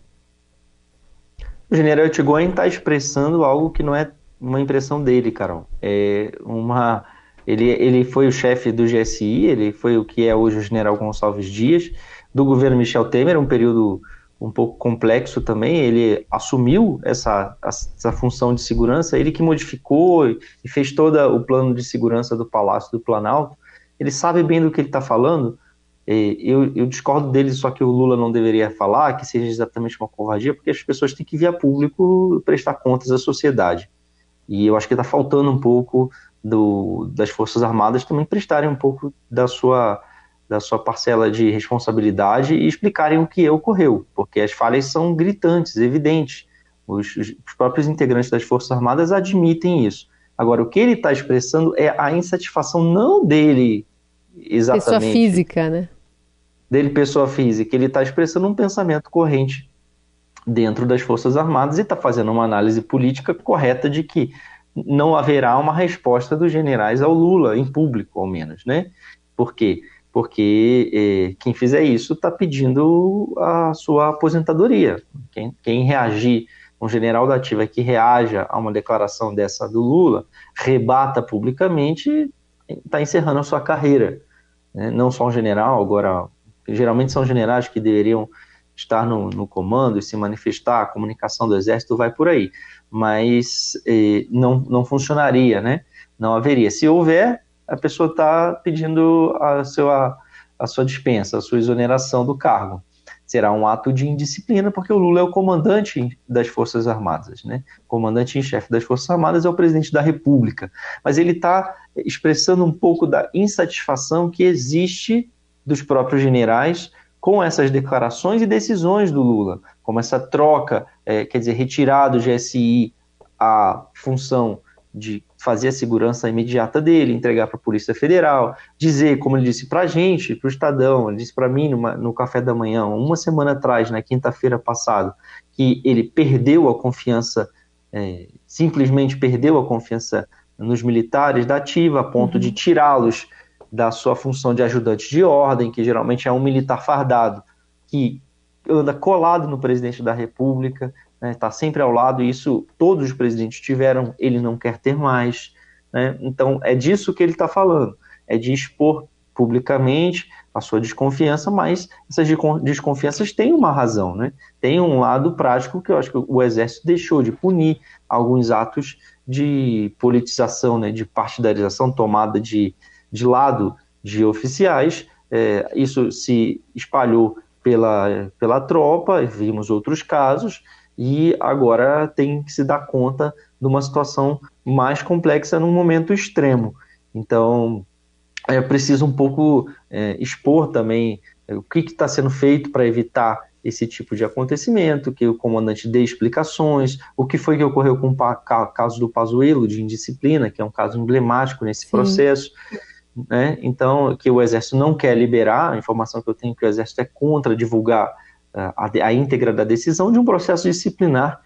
O 1.68 1.74
general 1.74 2.06
Etchegoin 2.06 2.50
está 2.50 2.68
expressando 2.68 3.42
algo 3.42 3.70
que 3.70 3.82
não 3.82 3.92
é 3.92 4.08
uma 4.40 4.60
impressão 4.60 5.02
dele, 5.02 5.32
Carol. 5.32 5.66
É 5.82 6.30
uma 6.44 7.04
ele, 7.44 7.70
ele 7.70 8.04
foi 8.04 8.28
o 8.28 8.30
chefe 8.30 8.70
do 8.70 8.84
GSI, 8.84 9.46
ele 9.46 9.72
foi 9.72 9.98
o 9.98 10.04
que 10.04 10.28
é 10.28 10.32
hoje 10.32 10.58
o 10.58 10.60
general 10.60 10.96
Gonçalves 10.96 11.46
Dias, 11.46 11.90
do 12.32 12.44
governo 12.44 12.76
Michel 12.76 13.06
Temer, 13.06 13.36
um 13.36 13.46
período 13.46 14.00
um 14.40 14.50
pouco 14.50 14.76
complexo 14.78 15.40
também. 15.40 15.76
Ele 15.76 16.26
assumiu 16.30 17.00
essa, 17.02 17.56
essa 17.62 18.12
função 18.12 18.54
de 18.54 18.60
segurança, 18.60 19.18
ele 19.18 19.32
que 19.32 19.42
modificou 19.42 20.28
e 20.28 20.68
fez 20.68 20.92
todo 20.92 21.18
o 21.34 21.40
plano 21.40 21.74
de 21.74 21.82
segurança 21.82 22.36
do 22.36 22.46
Palácio 22.46 22.92
do 22.92 23.00
Planalto. 23.00 23.56
Ele 23.98 24.10
sabe 24.10 24.42
bem 24.42 24.60
do 24.60 24.70
que 24.70 24.80
ele 24.80 24.88
está 24.88 25.00
falando. 25.00 25.58
Eu, 26.06 26.72
eu, 26.74 26.86
discordo 26.86 27.30
dele, 27.30 27.52
só 27.52 27.70
que 27.70 27.84
o 27.84 27.90
Lula 27.90 28.16
não 28.16 28.32
deveria 28.32 28.70
falar, 28.70 29.14
que 29.18 29.26
seja 29.26 29.46
exatamente 29.46 30.00
uma 30.00 30.08
covardia, 30.08 30.54
porque 30.54 30.70
as 30.70 30.82
pessoas 30.82 31.12
têm 31.12 31.26
que 31.26 31.36
vir 31.36 31.48
a 31.48 31.52
público 31.52 32.42
prestar 32.46 32.74
contas 32.74 33.10
à 33.10 33.18
sociedade. 33.18 33.90
E 34.48 34.66
eu 34.66 34.74
acho 34.74 34.88
que 34.88 34.94
está 34.94 35.04
faltando 35.04 35.50
um 35.50 35.60
pouco 35.60 36.10
do, 36.42 37.10
das 37.12 37.28
Forças 37.28 37.62
Armadas 37.62 38.04
também 38.04 38.24
prestarem 38.24 38.70
um 38.70 38.74
pouco 38.74 39.12
da 39.30 39.46
sua, 39.46 40.02
da 40.48 40.60
sua 40.60 40.78
parcela 40.78 41.30
de 41.30 41.50
responsabilidade 41.50 42.54
e 42.54 42.66
explicarem 42.66 43.18
o 43.18 43.26
que 43.26 43.48
ocorreu, 43.50 44.06
porque 44.14 44.40
as 44.40 44.52
falhas 44.52 44.86
são 44.86 45.14
gritantes, 45.14 45.76
evidentes. 45.76 46.46
Os, 46.86 47.16
os 47.16 47.34
próprios 47.56 47.86
integrantes 47.86 48.30
das 48.30 48.42
Forças 48.42 48.70
Armadas 48.70 49.12
admitem 49.12 49.86
isso. 49.86 50.08
Agora, 50.36 50.62
o 50.62 50.66
que 50.66 50.80
ele 50.80 50.92
está 50.92 51.12
expressando 51.12 51.74
é 51.76 51.94
a 51.98 52.10
insatisfação 52.12 52.82
não 52.82 53.26
dele 53.26 53.84
exatamente. 54.36 54.84
Pessoa 54.84 55.12
física, 55.12 55.70
né? 55.70 55.88
Dele, 56.70 56.90
pessoa 56.90 57.28
física. 57.28 57.76
Ele 57.76 57.86
está 57.86 58.02
expressando 58.02 58.46
um 58.46 58.54
pensamento 58.54 59.10
corrente 59.10 59.68
dentro 60.46 60.86
das 60.86 61.02
Forças 61.02 61.36
Armadas 61.36 61.78
e 61.78 61.82
está 61.82 61.96
fazendo 61.96 62.32
uma 62.32 62.44
análise 62.44 62.80
política 62.80 63.34
correta 63.34 63.90
de 63.90 64.02
que 64.02 64.30
não 64.74 65.14
haverá 65.16 65.58
uma 65.58 65.74
resposta 65.74 66.36
dos 66.36 66.52
generais 66.52 67.02
ao 67.02 67.12
Lula, 67.12 67.56
em 67.58 67.64
público, 67.64 68.20
ao 68.20 68.26
menos, 68.26 68.64
né? 68.64 68.90
Por 69.36 69.54
quê? 69.54 69.82
Porque 70.12 70.90
eh, 70.92 71.36
quem 71.38 71.52
fizer 71.52 71.82
isso 71.82 72.14
está 72.14 72.30
pedindo 72.30 73.34
a 73.38 73.74
sua 73.74 74.08
aposentadoria. 74.08 75.02
Quem, 75.30 75.54
quem 75.62 75.84
reagir, 75.84 76.46
um 76.80 76.88
general 76.88 77.26
da 77.26 77.34
ativa 77.34 77.66
que 77.66 77.80
reaja 77.80 78.46
a 78.48 78.58
uma 78.58 78.72
declaração 78.72 79.34
dessa 79.34 79.68
do 79.68 79.80
Lula, 79.80 80.24
rebata 80.56 81.20
publicamente, 81.20 82.30
está 82.68 83.00
encerrando 83.02 83.40
a 83.40 83.42
sua 83.42 83.60
carreira. 83.60 84.20
Né? 84.74 84.90
Não 84.90 85.10
só 85.10 85.26
um 85.26 85.32
general, 85.32 85.82
agora, 85.82 86.26
geralmente 86.66 87.12
são 87.12 87.24
generais 87.24 87.68
que 87.68 87.80
deveriam 87.80 88.28
estar 88.74 89.04
no, 89.04 89.28
no 89.30 89.46
comando 89.46 89.98
e 89.98 90.02
se 90.02 90.16
manifestar, 90.16 90.82
a 90.82 90.86
comunicação 90.86 91.48
do 91.48 91.56
exército 91.56 91.96
vai 91.96 92.12
por 92.12 92.28
aí 92.28 92.50
mas 92.90 93.72
eh, 93.86 94.26
não, 94.30 94.60
não 94.60 94.84
funcionaria, 94.84 95.60
né? 95.60 95.84
Não 96.18 96.34
haveria. 96.34 96.70
Se 96.70 96.88
houver, 96.88 97.42
a 97.68 97.76
pessoa 97.76 98.08
está 98.08 98.52
pedindo 98.52 99.36
a 99.40 99.62
sua, 99.62 100.18
a 100.58 100.66
sua 100.66 100.84
dispensa, 100.84 101.38
a 101.38 101.40
sua 101.40 101.58
exoneração 101.58 102.24
do 102.24 102.36
cargo. 102.36 102.82
Será 103.26 103.52
um 103.52 103.66
ato 103.66 103.92
de 103.92 104.08
indisciplina, 104.08 104.70
porque 104.70 104.92
o 104.92 104.96
Lula 104.96 105.20
é 105.20 105.22
o 105.22 105.30
comandante 105.30 106.18
das 106.26 106.48
Forças 106.48 106.88
Armadas, 106.88 107.44
né? 107.44 107.62
Comandante 107.86 108.38
em 108.38 108.42
chefe 108.42 108.70
das 108.70 108.84
Forças 108.84 109.10
Armadas 109.10 109.44
é 109.44 109.48
o 109.48 109.54
presidente 109.54 109.92
da 109.92 110.00
República. 110.00 110.72
Mas 111.04 111.18
ele 111.18 111.32
está 111.32 111.76
expressando 111.94 112.64
um 112.64 112.72
pouco 112.72 113.06
da 113.06 113.28
insatisfação 113.34 114.30
que 114.30 114.42
existe 114.42 115.30
dos 115.64 115.82
próprios 115.82 116.22
generais 116.22 116.90
com 117.20 117.42
essas 117.42 117.70
declarações 117.70 118.40
e 118.40 118.46
decisões 118.46 119.12
do 119.12 119.22
Lula, 119.22 119.60
como 119.82 120.00
essa 120.00 120.18
troca, 120.18 120.86
é, 121.04 121.26
quer 121.26 121.38
dizer, 121.38 121.52
retirar 121.52 122.08
do 122.08 122.18
GSI 122.18 122.94
a 123.38 123.84
função 123.92 124.60
de 124.98 125.24
fazer 125.38 125.68
a 125.68 125.72
segurança 125.72 126.28
imediata 126.28 126.80
dele, 126.80 127.12
entregar 127.12 127.46
para 127.46 127.56
a 127.56 127.60
Polícia 127.60 127.94
Federal, 127.94 128.56
dizer, 128.76 129.18
como 129.18 129.36
ele 129.36 129.46
disse 129.46 129.68
para 129.68 129.80
a 129.80 129.86
gente, 129.86 130.34
para 130.34 130.46
o 130.46 130.50
Estadão, 130.50 131.08
ele 131.08 131.18
disse 131.18 131.34
para 131.34 131.48
mim 131.48 131.68
numa, 131.68 131.96
no 131.96 132.12
café 132.12 132.40
da 132.40 132.54
manhã, 132.54 132.84
uma 132.86 133.16
semana 133.16 133.52
atrás, 133.52 133.90
na 133.90 134.02
quinta-feira 134.02 134.58
passada, 134.58 135.14
que 135.52 135.80
ele 135.84 136.02
perdeu 136.02 136.68
a 136.68 136.78
confiança, 136.78 137.48
é, 137.92 138.26
simplesmente 138.46 139.16
perdeu 139.16 139.58
a 139.58 139.66
confiança 139.66 140.28
nos 140.58 140.82
militares 140.82 141.46
da 141.46 141.56
ativa, 141.56 142.00
a 142.00 142.04
ponto 142.04 142.34
uhum. 142.34 142.40
de 142.40 142.52
tirá-los 142.52 143.28
da 143.70 143.90
sua 143.90 144.16
função 144.16 144.54
de 144.54 144.62
ajudante 144.62 145.08
de 145.10 145.22
ordem, 145.22 145.70
que 145.70 145.84
geralmente 145.84 146.26
é 146.26 146.32
um 146.32 146.40
militar 146.40 146.84
fardado, 146.84 147.42
que 147.86 148.20
anda 148.68 148.92
colado 148.92 149.48
no 149.48 149.58
presidente 149.58 150.02
da 150.02 150.12
República, 150.12 150.92
está 151.14 151.26
né, 151.26 151.34
tá 151.34 151.50
sempre 151.50 151.82
ao 151.82 151.90
lado, 151.90 152.22
e 152.22 152.28
isso 152.28 152.66
todos 152.76 153.06
os 153.06 153.12
presidentes 153.12 153.60
tiveram, 153.60 154.14
ele 154.18 154.40
não 154.40 154.56
quer 154.56 154.78
ter 154.78 154.96
mais. 154.96 155.54
Né? 155.92 156.16
Então, 156.20 156.60
é 156.62 156.74
disso 156.74 157.14
que 157.14 157.22
ele 157.22 157.32
está 157.32 157.48
falando, 157.48 157.96
é 158.26 158.36
de 158.36 158.52
expor 158.52 159.06
publicamente 159.34 160.28
a 160.52 160.60
sua 160.60 160.80
desconfiança, 160.80 161.48
mas 161.48 161.88
essas 162.10 162.28
desconfianças 162.60 163.32
têm 163.32 163.52
uma 163.52 163.70
razão, 163.70 164.16
né? 164.16 164.32
Tem 164.60 164.80
um 164.80 164.98
lado 164.98 165.34
prático 165.34 165.80
que 165.80 165.92
eu 165.92 165.96
acho 165.96 166.10
que 166.10 166.18
o 166.18 166.42
Exército 166.42 166.84
deixou 166.84 167.22
de 167.22 167.30
punir 167.30 167.80
alguns 168.08 168.50
atos 168.50 168.98
de 169.26 169.94
politização, 169.96 170.76
né, 170.76 170.90
de 170.90 171.04
partidarização, 171.04 171.92
tomada 171.92 172.40
de, 172.40 172.74
de 173.12 173.24
lado 173.24 173.76
de 174.02 174.24
oficiais. 174.24 175.06
É, 175.30 175.70
isso 175.76 176.10
se 176.10 176.60
espalhou 176.74 177.38
pela, 177.68 178.32
pela 178.40 178.60
tropa, 178.62 179.22
vimos 179.26 179.68
outros 179.68 180.02
casos, 180.02 180.62
e 180.96 181.36
agora 181.38 182.08
tem 182.08 182.42
que 182.42 182.50
se 182.50 182.64
dar 182.64 182.86
conta 182.86 183.34
de 183.60 183.66
uma 183.66 183.82
situação 183.82 184.40
mais 184.64 185.02
complexa 185.02 185.60
num 185.60 185.70
momento 185.70 186.14
extremo. 186.14 186.74
Então, 187.14 187.84
é 188.48 188.58
preciso 188.62 189.04
um 189.04 189.12
pouco 189.12 189.70
é, 189.90 190.16
expor 190.18 190.68
também 190.68 191.20
é, 191.46 191.54
o 191.54 191.62
que 191.62 191.80
está 191.80 192.08
sendo 192.08 192.30
feito 192.30 192.70
para 192.70 192.86
evitar 192.86 193.38
esse 193.62 193.86
tipo 193.86 194.16
de 194.16 194.24
acontecimento, 194.24 195.12
que 195.12 195.26
o 195.26 195.36
comandante 195.36 195.86
dê 195.86 196.02
explicações, 196.02 196.96
o 197.14 197.26
que 197.26 197.36
foi 197.36 197.58
que 197.58 197.64
ocorreu 197.64 197.98
com 197.98 198.08
o 198.08 198.66
caso 198.68 198.98
do 198.98 199.10
Pazuello 199.10 199.68
de 199.68 199.82
indisciplina, 199.82 200.50
que 200.50 200.62
é 200.62 200.64
um 200.64 200.70
caso 200.70 200.98
emblemático 200.98 201.66
nesse 201.66 201.82
Sim. 201.82 201.90
processo, 201.90 202.50
né? 203.28 203.58
Então, 203.62 204.16
que 204.16 204.30
o 204.30 204.42
Exército 204.42 204.76
não 204.76 204.94
quer 204.94 205.16
liberar, 205.16 205.72
a 205.72 205.78
informação 205.78 206.20
que 206.22 206.28
eu 206.28 206.34
tenho 206.34 206.52
é 206.52 206.56
que 206.56 206.64
o 206.64 206.68
Exército 206.68 207.00
é 207.00 207.04
contra 207.04 207.56
divulgar 207.56 208.08
uh, 208.54 208.72
a, 208.76 208.90
a 209.02 209.12
íntegra 209.12 209.52
da 209.52 209.64
decisão 209.64 210.12
de 210.12 210.18
um 210.18 210.24
processo 210.24 210.68
disciplinar 210.68 211.40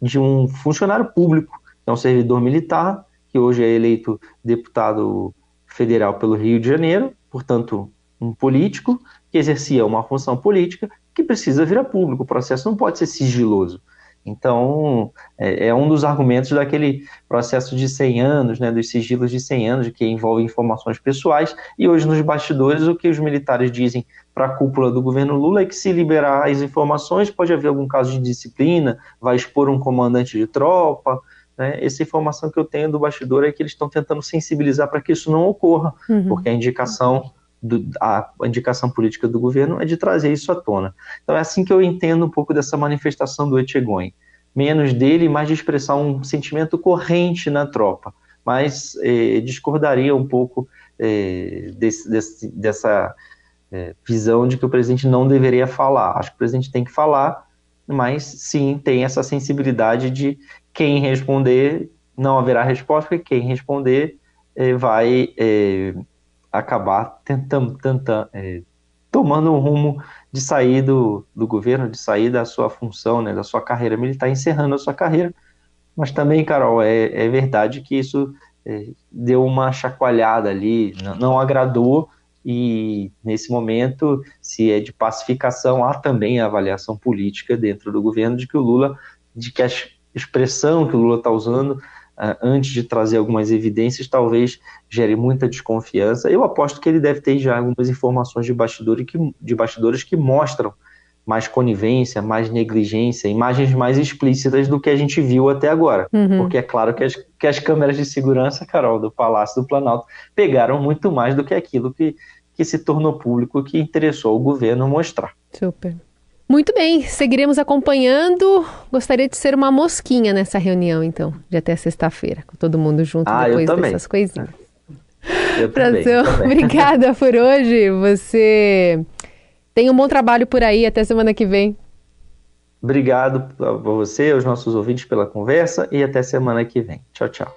de 0.00 0.18
um 0.18 0.46
funcionário 0.46 1.06
público, 1.06 1.58
é 1.86 1.92
um 1.92 1.96
servidor 1.96 2.40
militar, 2.40 3.04
que 3.28 3.38
hoje 3.38 3.64
é 3.64 3.68
eleito 3.68 4.20
deputado 4.44 5.34
federal 5.66 6.14
pelo 6.14 6.34
Rio 6.34 6.60
de 6.60 6.68
Janeiro, 6.68 7.12
portanto, 7.30 7.90
um 8.20 8.32
político 8.32 9.00
que 9.30 9.38
exercia 9.38 9.84
uma 9.84 10.02
função 10.02 10.36
política 10.36 10.88
que 11.14 11.22
precisa 11.22 11.64
vir 11.64 11.78
a 11.78 11.84
público. 11.84 12.22
O 12.22 12.26
processo 12.26 12.68
não 12.68 12.76
pode 12.76 12.98
ser 12.98 13.06
sigiloso. 13.06 13.80
Então, 14.26 15.12
é, 15.38 15.68
é, 15.68 15.74
um 15.74 15.88
dos 15.88 16.04
argumentos 16.04 16.50
daquele 16.50 17.04
processo 17.28 17.76
de 17.76 17.88
100 17.88 18.20
anos, 18.20 18.58
né, 18.58 18.72
dos 18.72 18.90
sigilos 18.90 19.30
de 19.30 19.38
100 19.38 19.70
anos, 19.70 19.88
que 19.88 20.04
envolve 20.04 20.42
informações 20.42 20.98
pessoais, 20.98 21.54
e 21.78 21.88
hoje 21.88 22.06
nos 22.06 22.20
bastidores 22.20 22.82
o 22.82 22.96
que 22.96 23.08
os 23.08 23.20
militares 23.20 23.70
dizem 23.70 24.04
para 24.34 24.46
a 24.46 24.48
cúpula 24.48 24.90
do 24.90 25.00
governo 25.00 25.36
Lula 25.36 25.62
é 25.62 25.64
que 25.64 25.74
se 25.74 25.92
liberar 25.92 26.46
as 26.48 26.60
informações 26.60 27.30
pode 27.30 27.52
haver 27.52 27.68
algum 27.68 27.86
caso 27.86 28.12
de 28.12 28.18
disciplina, 28.18 28.98
vai 29.20 29.36
expor 29.36 29.68
um 29.68 29.78
comandante 29.78 30.36
de 30.36 30.46
tropa, 30.46 31.20
né, 31.56 31.78
essa 31.82 32.02
informação 32.02 32.50
que 32.50 32.58
eu 32.58 32.64
tenho 32.64 32.90
do 32.90 32.98
bastidor 32.98 33.44
é 33.44 33.52
que 33.52 33.62
eles 33.62 33.72
estão 33.72 33.88
tentando 33.88 34.22
sensibilizar 34.22 34.90
para 34.90 35.00
que 35.00 35.12
isso 35.12 35.30
não 35.30 35.46
ocorra, 35.46 35.94
uhum. 36.10 36.28
porque 36.28 36.48
a 36.48 36.52
indicação 36.52 37.30
do, 37.62 37.84
a 38.00 38.30
indicação 38.44 38.90
política 38.90 39.26
do 39.26 39.40
governo 39.40 39.80
é 39.80 39.84
de 39.84 39.96
trazer 39.96 40.32
isso 40.32 40.50
à 40.52 40.54
tona. 40.54 40.94
Então 41.22 41.36
é 41.36 41.40
assim 41.40 41.64
que 41.64 41.72
eu 41.72 41.82
entendo 41.82 42.24
um 42.24 42.30
pouco 42.30 42.52
dessa 42.52 42.76
manifestação 42.76 43.48
do 43.48 43.58
Etchegoin. 43.58 44.12
Menos 44.54 44.92
dele, 44.92 45.28
mais 45.28 45.48
de 45.48 45.54
expressar 45.54 45.96
um 45.96 46.22
sentimento 46.24 46.78
corrente 46.78 47.50
na 47.50 47.66
tropa. 47.66 48.14
Mas 48.44 48.96
eh, 49.02 49.40
discordaria 49.40 50.14
um 50.14 50.26
pouco 50.26 50.68
eh, 50.98 51.72
desse, 51.76 52.08
desse, 52.08 52.48
dessa 52.48 53.14
eh, 53.72 53.94
visão 54.06 54.46
de 54.46 54.56
que 54.56 54.64
o 54.64 54.68
presidente 54.68 55.06
não 55.06 55.26
deveria 55.26 55.66
falar. 55.66 56.12
Acho 56.16 56.30
que 56.30 56.36
o 56.36 56.38
presidente 56.38 56.70
tem 56.70 56.84
que 56.84 56.92
falar, 56.92 57.44
mas 57.86 58.24
sim 58.24 58.80
tem 58.82 59.04
essa 59.04 59.22
sensibilidade 59.22 60.10
de 60.10 60.38
quem 60.72 61.00
responder 61.00 61.90
não 62.16 62.38
haverá 62.38 62.62
resposta, 62.62 63.14
e 63.14 63.18
quem 63.18 63.42
responder 63.42 64.16
eh, 64.54 64.74
vai 64.74 65.34
eh, 65.36 65.94
acabar 66.58 67.20
tentando, 67.24 67.76
tentando 67.78 68.28
é, 68.32 68.62
tomando 69.10 69.50
um 69.50 69.58
rumo 69.58 70.02
de 70.30 70.40
sair 70.40 70.82
do, 70.82 71.24
do 71.34 71.46
governo, 71.46 71.88
de 71.88 71.96
sair 71.96 72.28
da 72.28 72.44
sua 72.44 72.68
função, 72.68 73.22
né, 73.22 73.34
da 73.34 73.42
sua 73.42 73.62
carreira 73.62 73.96
militar, 73.96 74.28
encerrando 74.28 74.74
a 74.74 74.78
sua 74.78 74.92
carreira. 74.92 75.32
Mas 75.96 76.10
também, 76.10 76.44
Carol, 76.44 76.82
é, 76.82 77.06
é 77.06 77.28
verdade 77.28 77.80
que 77.80 77.96
isso 77.96 78.34
é, 78.64 78.88
deu 79.10 79.42
uma 79.42 79.72
chacoalhada 79.72 80.50
ali, 80.50 80.94
não, 81.02 81.14
não, 81.14 81.40
agradou, 81.40 82.10
e 82.44 83.10
nesse 83.24 83.50
momento, 83.50 84.22
se 84.40 84.70
é 84.70 84.80
de 84.80 84.92
pacificação, 84.92 85.82
há 85.82 85.94
também 85.94 86.38
a 86.38 86.46
avaliação 86.46 86.96
política 86.96 87.56
dentro 87.56 87.90
do 87.90 88.02
governo 88.02 88.36
de 88.36 88.46
que 88.46 88.56
o 88.56 88.60
Lula, 88.60 88.98
de 89.34 89.50
que 89.50 89.62
a 89.62 89.68
expressão 90.14 90.86
que 90.86 90.94
o 90.94 91.00
Lula 91.00 91.16
está 91.16 91.30
usando 91.30 91.80
antes 92.42 92.70
de 92.70 92.82
trazer 92.82 93.18
algumas 93.18 93.50
evidências, 93.50 94.08
talvez 94.08 94.58
gere 94.88 95.14
muita 95.14 95.48
desconfiança. 95.48 96.30
Eu 96.30 96.42
aposto 96.42 96.80
que 96.80 96.88
ele 96.88 97.00
deve 97.00 97.20
ter 97.20 97.38
já 97.38 97.58
algumas 97.58 97.88
informações 97.88 98.46
de, 98.46 98.54
bastidor 98.54 99.04
que, 99.04 99.18
de 99.40 99.54
bastidores 99.54 100.02
que 100.02 100.16
mostram 100.16 100.72
mais 101.26 101.48
conivência, 101.48 102.22
mais 102.22 102.48
negligência, 102.50 103.26
imagens 103.26 103.74
mais 103.74 103.98
explícitas 103.98 104.68
do 104.68 104.80
que 104.80 104.88
a 104.88 104.94
gente 104.94 105.20
viu 105.20 105.50
até 105.50 105.68
agora. 105.68 106.08
Uhum. 106.12 106.38
Porque 106.38 106.56
é 106.56 106.62
claro 106.62 106.94
que 106.94 107.02
as, 107.02 107.16
que 107.38 107.46
as 107.48 107.58
câmeras 107.58 107.96
de 107.96 108.04
segurança, 108.04 108.64
Carol, 108.64 109.00
do 109.00 109.10
Palácio 109.10 109.60
do 109.60 109.66
Planalto, 109.66 110.06
pegaram 110.36 110.80
muito 110.80 111.10
mais 111.10 111.34
do 111.34 111.42
que 111.42 111.52
aquilo 111.52 111.92
que, 111.92 112.14
que 112.54 112.64
se 112.64 112.78
tornou 112.78 113.18
público, 113.18 113.62
que 113.64 113.76
interessou 113.76 114.36
o 114.36 114.38
governo 114.38 114.86
mostrar. 114.88 115.32
Super. 115.52 115.96
Muito 116.48 116.72
bem, 116.72 117.02
seguiremos 117.02 117.58
acompanhando. 117.58 118.64
Gostaria 118.90 119.28
de 119.28 119.36
ser 119.36 119.54
uma 119.54 119.70
mosquinha 119.70 120.32
nessa 120.32 120.58
reunião, 120.58 121.02
então, 121.02 121.34
de 121.50 121.56
até 121.56 121.74
sexta-feira, 121.74 122.44
com 122.46 122.56
todo 122.56 122.78
mundo 122.78 123.04
junto 123.04 123.28
ah, 123.28 123.46
depois 123.46 123.66
dessas 123.66 124.06
coisinhas. 124.06 124.48
Eu 125.58 125.72
também, 125.72 126.02
eu 126.02 126.24
também. 126.24 126.44
obrigada 126.46 127.14
por 127.14 127.34
hoje. 127.34 127.90
Você 127.90 129.04
tem 129.74 129.90
um 129.90 129.96
bom 129.96 130.06
trabalho 130.06 130.46
por 130.46 130.62
aí. 130.62 130.86
Até 130.86 131.02
semana 131.02 131.34
que 131.34 131.44
vem. 131.44 131.76
Obrigado 132.80 133.52
a 133.64 133.72
você, 133.72 134.30
aos 134.30 134.44
nossos 134.44 134.74
ouvintes 134.74 135.04
pela 135.06 135.26
conversa 135.26 135.88
e 135.90 136.04
até 136.04 136.22
semana 136.22 136.64
que 136.64 136.80
vem. 136.80 137.00
Tchau, 137.12 137.28
tchau. 137.28 137.56